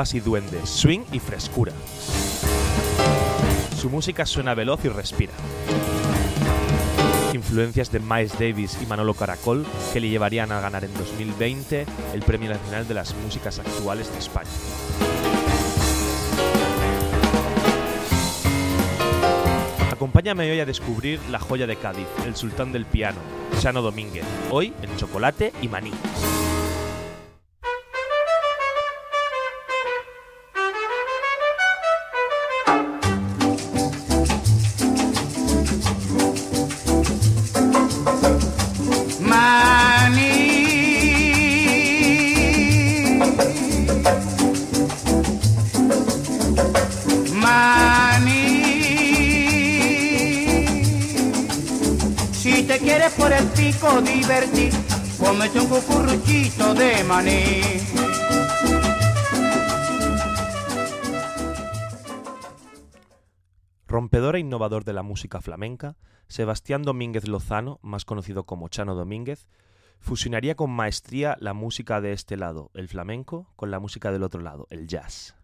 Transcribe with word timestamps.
Y 0.00 0.20
duendes, 0.20 0.70
swing 0.70 1.00
y 1.12 1.18
frescura. 1.18 1.72
Su 3.78 3.90
música 3.90 4.24
suena 4.24 4.54
veloz 4.54 4.82
y 4.86 4.88
respira. 4.88 5.32
Influencias 7.34 7.92
de 7.92 8.00
Miles 8.00 8.32
Davis 8.38 8.78
y 8.82 8.86
Manolo 8.86 9.12
Caracol 9.12 9.66
que 9.92 10.00
le 10.00 10.08
llevarían 10.08 10.52
a 10.52 10.60
ganar 10.60 10.84
en 10.84 10.94
2020 10.94 11.84
el 12.14 12.22
Premio 12.22 12.48
Nacional 12.48 12.88
de 12.88 12.94
las 12.94 13.14
Músicas 13.14 13.58
Actuales 13.58 14.10
de 14.10 14.18
España. 14.18 14.48
Acompáñame 19.92 20.50
hoy 20.50 20.60
a 20.60 20.66
descubrir 20.66 21.20
la 21.30 21.38
joya 21.38 21.66
de 21.66 21.76
Cádiz, 21.76 22.08
el 22.24 22.36
sultán 22.36 22.72
del 22.72 22.86
piano, 22.86 23.18
Chano 23.60 23.82
Domínguez, 23.82 24.24
hoy 24.50 24.72
en 24.80 24.96
Chocolate 24.96 25.52
y 25.60 25.68
Maní. 25.68 25.92
De 56.74 57.04
maní. 57.04 57.60
Rompedor 63.86 64.36
e 64.36 64.40
innovador 64.40 64.84
de 64.84 64.92
la 64.92 65.02
música 65.02 65.40
flamenca, 65.40 65.96
Sebastián 66.28 66.82
Domínguez 66.82 67.26
Lozano, 67.26 67.80
más 67.82 68.04
conocido 68.04 68.44
como 68.44 68.68
Chano 68.68 68.94
Domínguez, 68.94 69.48
fusionaría 69.98 70.54
con 70.54 70.70
maestría 70.70 71.36
la 71.40 71.54
música 71.54 72.00
de 72.00 72.12
este 72.12 72.36
lado, 72.36 72.70
el 72.74 72.88
flamenco, 72.88 73.52
con 73.56 73.70
la 73.70 73.80
música 73.80 74.12
del 74.12 74.22
otro 74.22 74.40
lado, 74.40 74.66
el 74.70 74.86
jazz. 74.86 75.39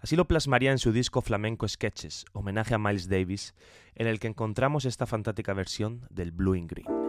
Así 0.00 0.16
lo 0.16 0.26
plasmaría 0.26 0.72
en 0.72 0.78
su 0.78 0.92
disco 0.92 1.22
Flamenco 1.22 1.66
Sketches, 1.66 2.26
homenaje 2.32 2.74
a 2.74 2.78
Miles 2.78 3.08
Davis, 3.08 3.54
en 3.94 4.06
el 4.06 4.20
que 4.20 4.28
encontramos 4.28 4.84
esta 4.84 5.06
fantástica 5.06 5.54
versión 5.54 6.06
del 6.10 6.32
Blue 6.32 6.54
in 6.54 6.66
Green. 6.66 7.05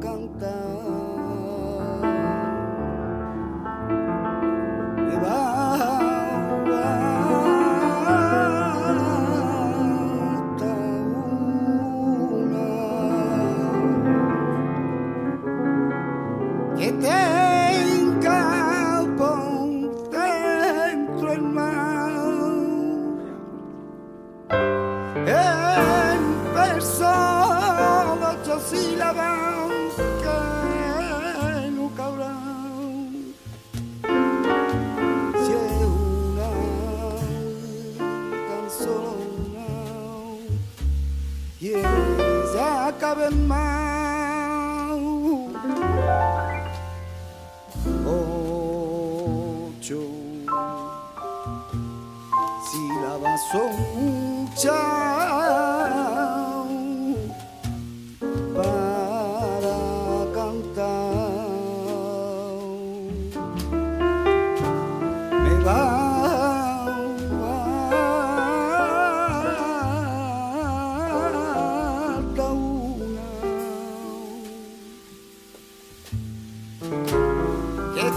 cantar. 0.00 0.95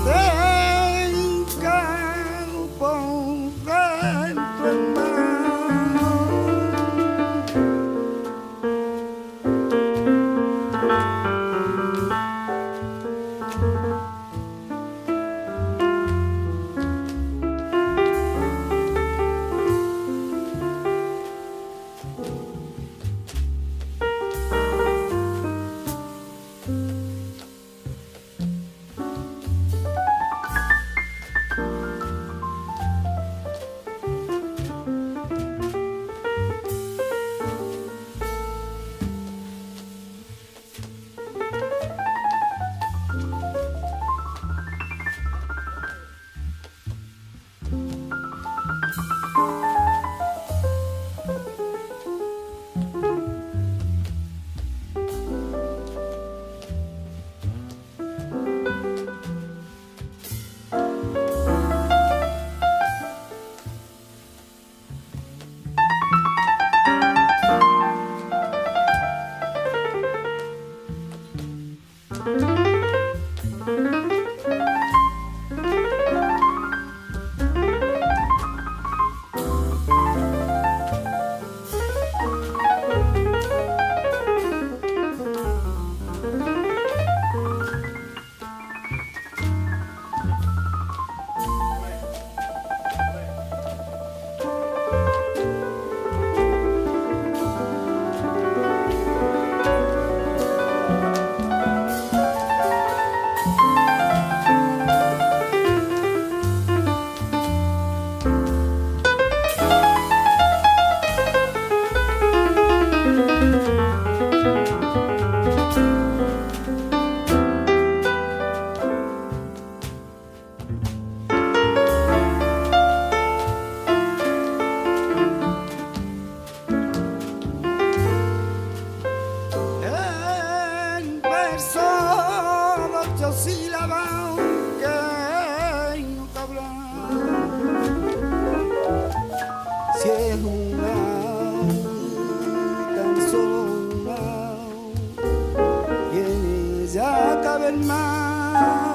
Yeah. 0.06 0.39
good 147.70 147.86
my. 147.86 148.89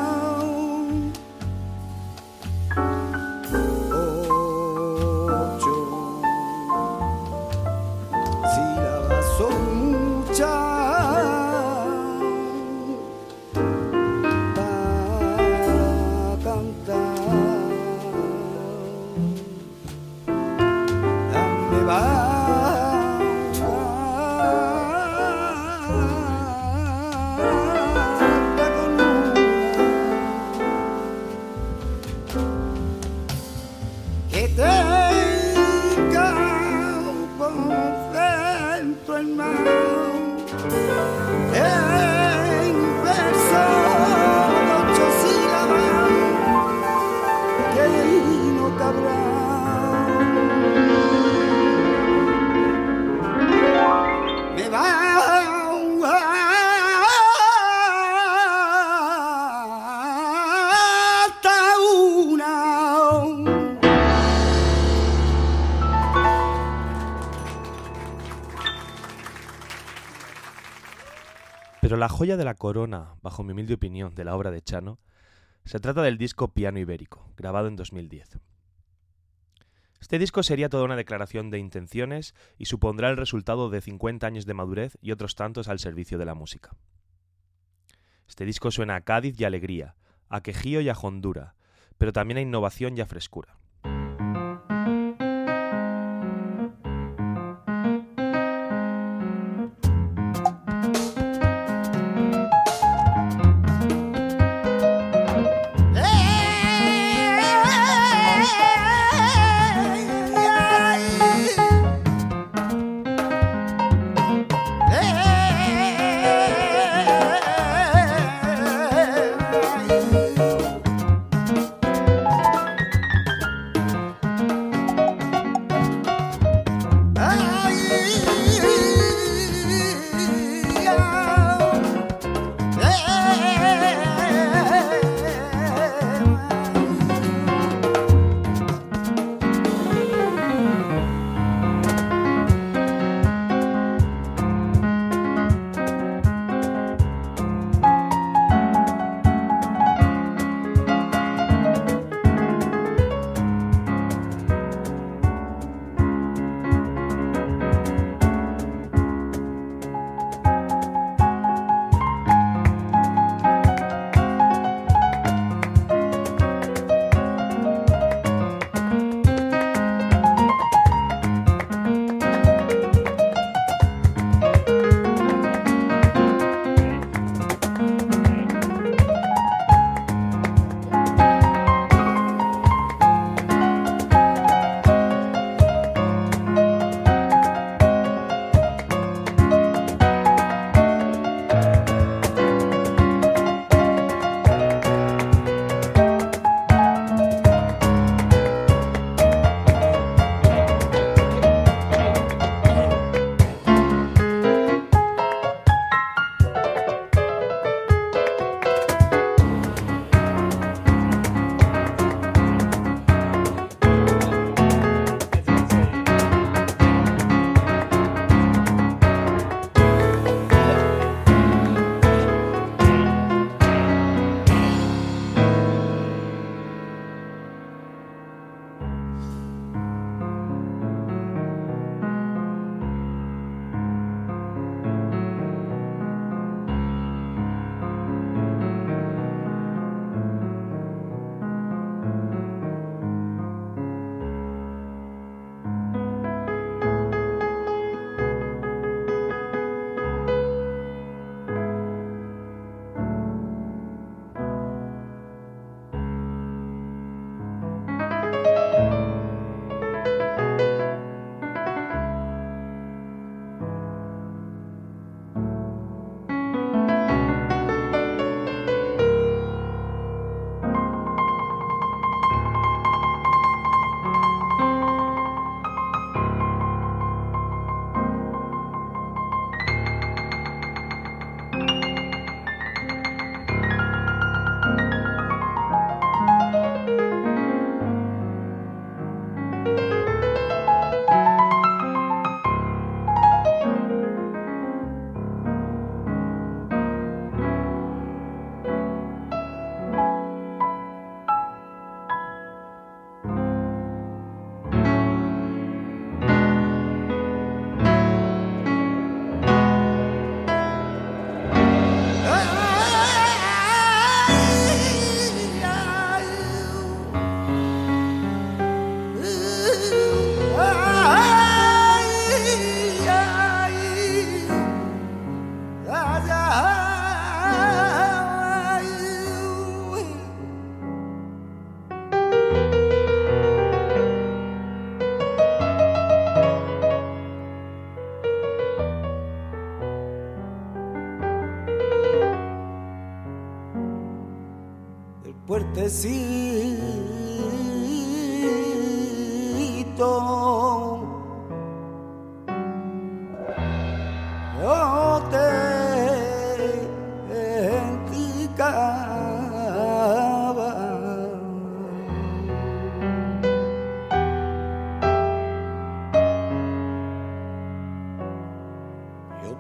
La 71.93 72.09
joya 72.09 72.37
de 72.37 72.45
la 72.45 72.55
corona, 72.55 73.15
bajo 73.21 73.43
mi 73.43 73.53
humilde 73.53 73.75
opinión, 73.75 74.15
de 74.15 74.25
la 74.25 74.35
obra 74.35 74.51
de 74.51 74.63
Chano, 74.63 74.99
se 75.65 75.81
trata 75.81 76.03
del 76.03 76.19
disco 76.19 76.49
Piano 76.49 76.79
Ibérico, 76.79 77.31
grabado 77.37 77.69
en 77.69 77.77
2010. 77.77 78.39
Este 80.01 80.19
disco 80.19 80.43
sería 80.43 80.69
toda 80.69 80.85
una 80.85 80.97
declaración 80.97 81.51
de 81.51 81.59
intenciones 81.59 82.35
y 82.59 82.65
supondrá 82.65 83.11
el 83.11 83.17
resultado 83.17 83.71
de 83.71 83.81
50 83.81 84.27
años 84.27 84.47
de 84.47 84.55
madurez 84.55 84.99
y 85.03 85.13
otros 85.13 85.35
tantos 85.35 85.69
al 85.69 85.79
servicio 85.79 86.19
de 86.19 86.25
la 86.25 86.35
música. 86.35 86.75
Este 88.27 88.45
disco 88.45 88.71
suena 88.71 88.97
a 88.97 89.01
Cádiz 89.03 89.39
y 89.39 89.45
alegría, 89.45 89.95
a 90.29 90.43
quejío 90.43 90.81
y 90.81 90.89
a 90.89 90.95
hondura, 90.95 91.55
pero 91.99 92.13
también 92.13 92.39
a 92.39 92.43
innovación 92.43 92.97
y 92.97 93.03
a 93.03 93.07
frescura. 93.07 93.59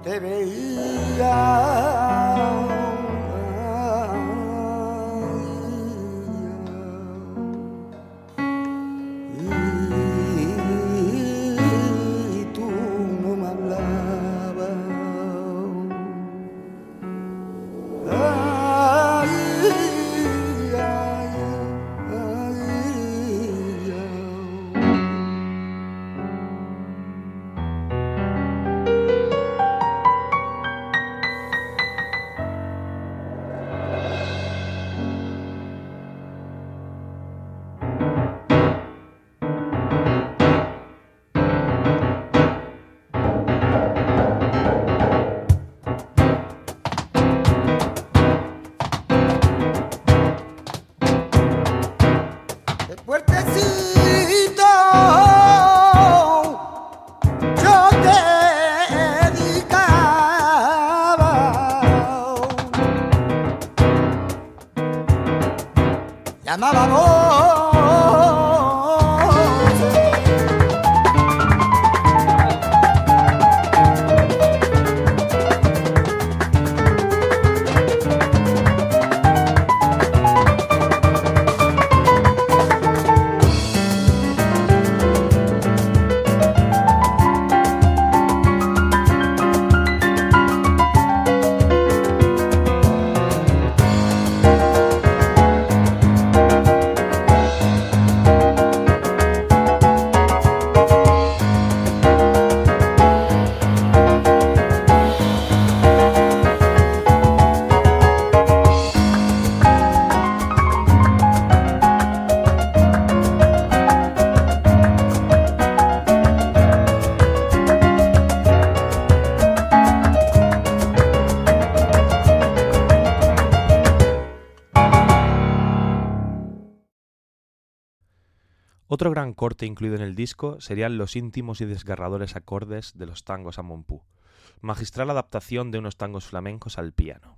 Te 0.02 0.18
veía. 0.20 1.35
Otro 128.94 129.11
gran 129.11 129.35
corte 129.35 129.66
incluido 129.66 129.96
en 129.96 130.02
el 130.02 130.14
disco 130.14 130.61
serían 130.61 130.98
los 130.98 131.16
íntimos 131.16 131.61
y 131.61 131.64
desgarradores 131.64 132.37
acordes 132.37 132.96
de 132.96 133.07
los 133.07 133.24
tangos 133.24 133.59
a 133.59 133.62
Monpú, 133.62 134.04
magistral 134.61 135.11
adaptación 135.11 135.72
de 135.72 135.78
unos 135.78 135.96
tangos 135.96 136.26
flamencos 136.26 136.78
al 136.78 136.92
piano. 136.92 137.34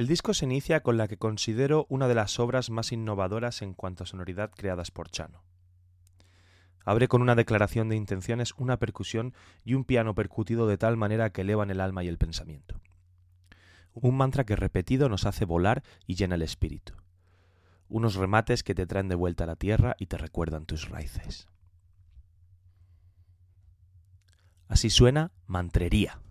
El 0.00 0.06
disco 0.06 0.32
se 0.32 0.46
inicia 0.46 0.80
con 0.80 0.96
la 0.96 1.08
que 1.08 1.18
considero 1.18 1.84
una 1.90 2.08
de 2.08 2.14
las 2.14 2.40
obras 2.40 2.70
más 2.70 2.90
innovadoras 2.90 3.60
en 3.60 3.74
cuanto 3.74 4.02
a 4.02 4.06
sonoridad 4.06 4.50
creadas 4.50 4.90
por 4.90 5.10
Chano. 5.10 5.44
Abre 6.86 7.06
con 7.06 7.20
una 7.20 7.34
declaración 7.34 7.90
de 7.90 7.96
intenciones, 7.96 8.54
una 8.56 8.78
percusión 8.78 9.34
y 9.62 9.74
un 9.74 9.84
piano 9.84 10.14
percutido 10.14 10.66
de 10.66 10.78
tal 10.78 10.96
manera 10.96 11.28
que 11.28 11.42
elevan 11.42 11.70
el 11.70 11.82
alma 11.82 12.02
y 12.02 12.08
el 12.08 12.16
pensamiento. 12.16 12.80
Un 13.92 14.16
mantra 14.16 14.44
que 14.44 14.56
repetido 14.56 15.10
nos 15.10 15.26
hace 15.26 15.44
volar 15.44 15.82
y 16.06 16.14
llena 16.14 16.36
el 16.36 16.42
espíritu. 16.44 16.94
Unos 17.90 18.14
remates 18.14 18.62
que 18.62 18.74
te 18.74 18.86
traen 18.86 19.08
de 19.08 19.16
vuelta 19.16 19.44
a 19.44 19.48
la 19.48 19.56
tierra 19.56 19.96
y 19.98 20.06
te 20.06 20.16
recuerdan 20.16 20.64
tus 20.64 20.88
raíces. 20.88 21.46
Así 24.66 24.88
suena 24.88 25.30
mantrería. 25.46 26.22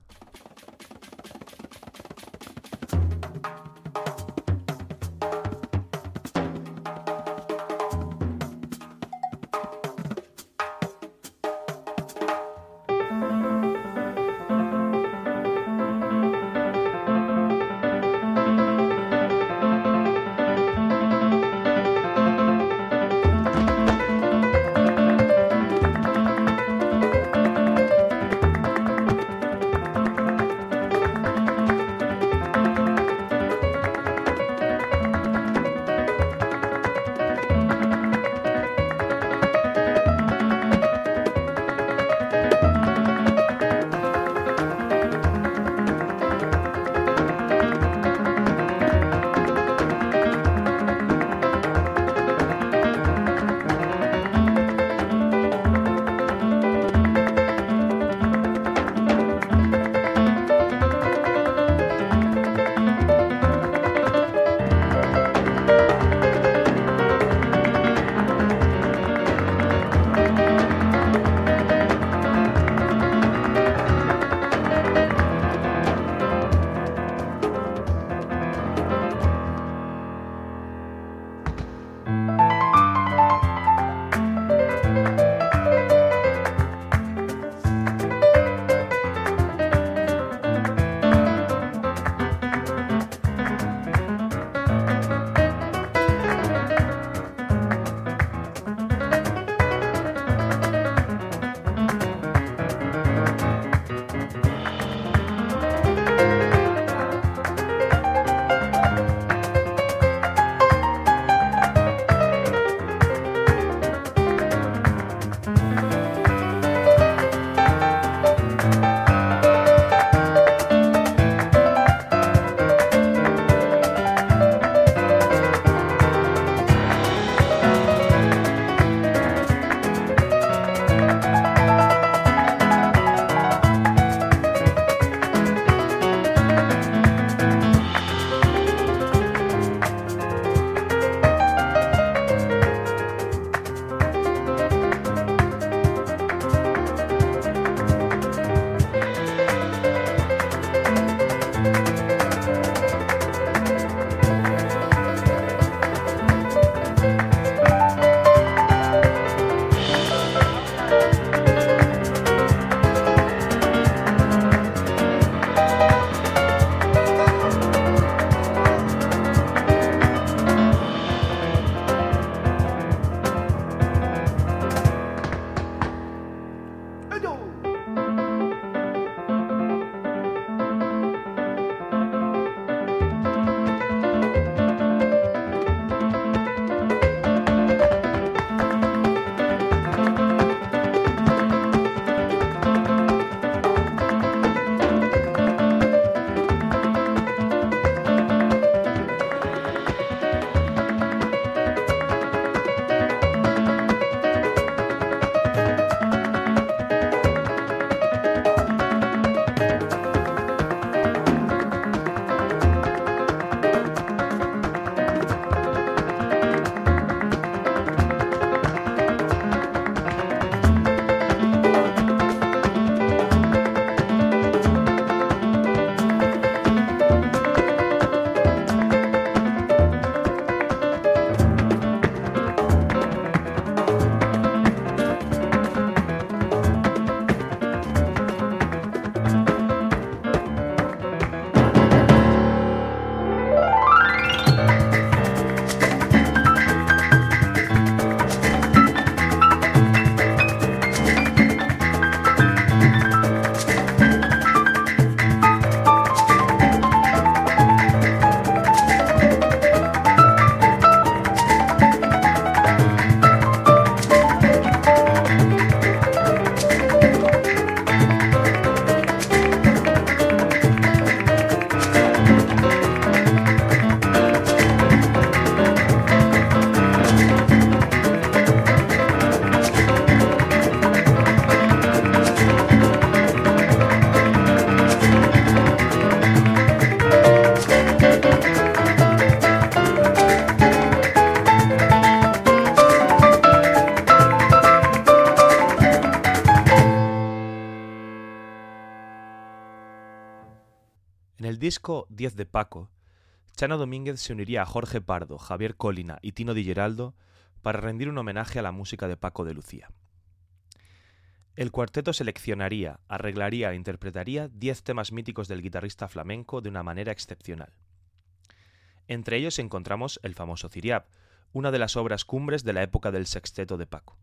Disco 301.69 302.07
10 302.09 302.35
de 302.35 302.47
Paco, 302.47 302.89
Chano 303.55 303.77
Domínguez 303.77 304.19
se 304.19 304.33
uniría 304.33 304.63
a 304.63 304.65
Jorge 304.65 305.01
Pardo, 305.01 305.37
Javier 305.37 305.75
Colina 305.75 306.17
y 306.23 306.31
Tino 306.31 306.55
Di 306.55 306.63
Geraldo 306.63 307.13
para 307.61 307.79
rendir 307.79 308.09
un 308.09 308.17
homenaje 308.17 308.57
a 308.57 308.63
la 308.63 308.71
música 308.71 309.07
de 309.07 309.17
Paco 309.17 309.45
de 309.45 309.53
Lucía. 309.53 309.91
El 311.55 311.69
cuarteto 311.69 312.11
seleccionaría, 312.11 313.01
arreglaría 313.07 313.71
e 313.71 313.75
interpretaría 313.75 314.47
10 314.47 314.81
temas 314.81 315.11
míticos 315.11 315.47
del 315.47 315.61
guitarrista 315.61 316.07
flamenco 316.07 316.61
de 316.61 316.69
una 316.69 316.81
manera 316.81 317.11
excepcional. 317.11 317.71
Entre 319.07 319.37
ellos 319.37 319.59
encontramos 319.59 320.19
el 320.23 320.33
famoso 320.33 320.69
Ciriab, 320.69 321.05
una 321.53 321.69
de 321.69 321.77
las 321.77 321.95
obras 321.97 322.25
cumbres 322.25 322.63
de 322.63 322.73
la 322.73 322.81
época 322.81 323.11
del 323.11 323.27
sexteto 323.27 323.77
de 323.77 323.85
Paco. 323.85 324.17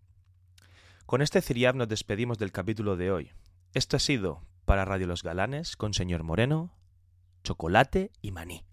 Con 1.07 1.23
este 1.23 1.41
Ciriab 1.43 1.77
nos 1.77 1.87
despedimos 1.87 2.39
del 2.39 2.51
capítulo 2.51 2.97
de 2.97 3.13
hoy. 3.13 3.31
Esto 3.73 3.99
ha 3.99 4.01
sido 4.01 4.43
para 4.65 4.85
Radio 4.85 5.07
Los 5.07 5.23
Galanes 5.23 5.77
con 5.77 5.95
señor 5.95 6.25
Moreno, 6.25 6.73
chocolate 7.47 8.11
y 8.23 8.33
maní. 8.33 8.65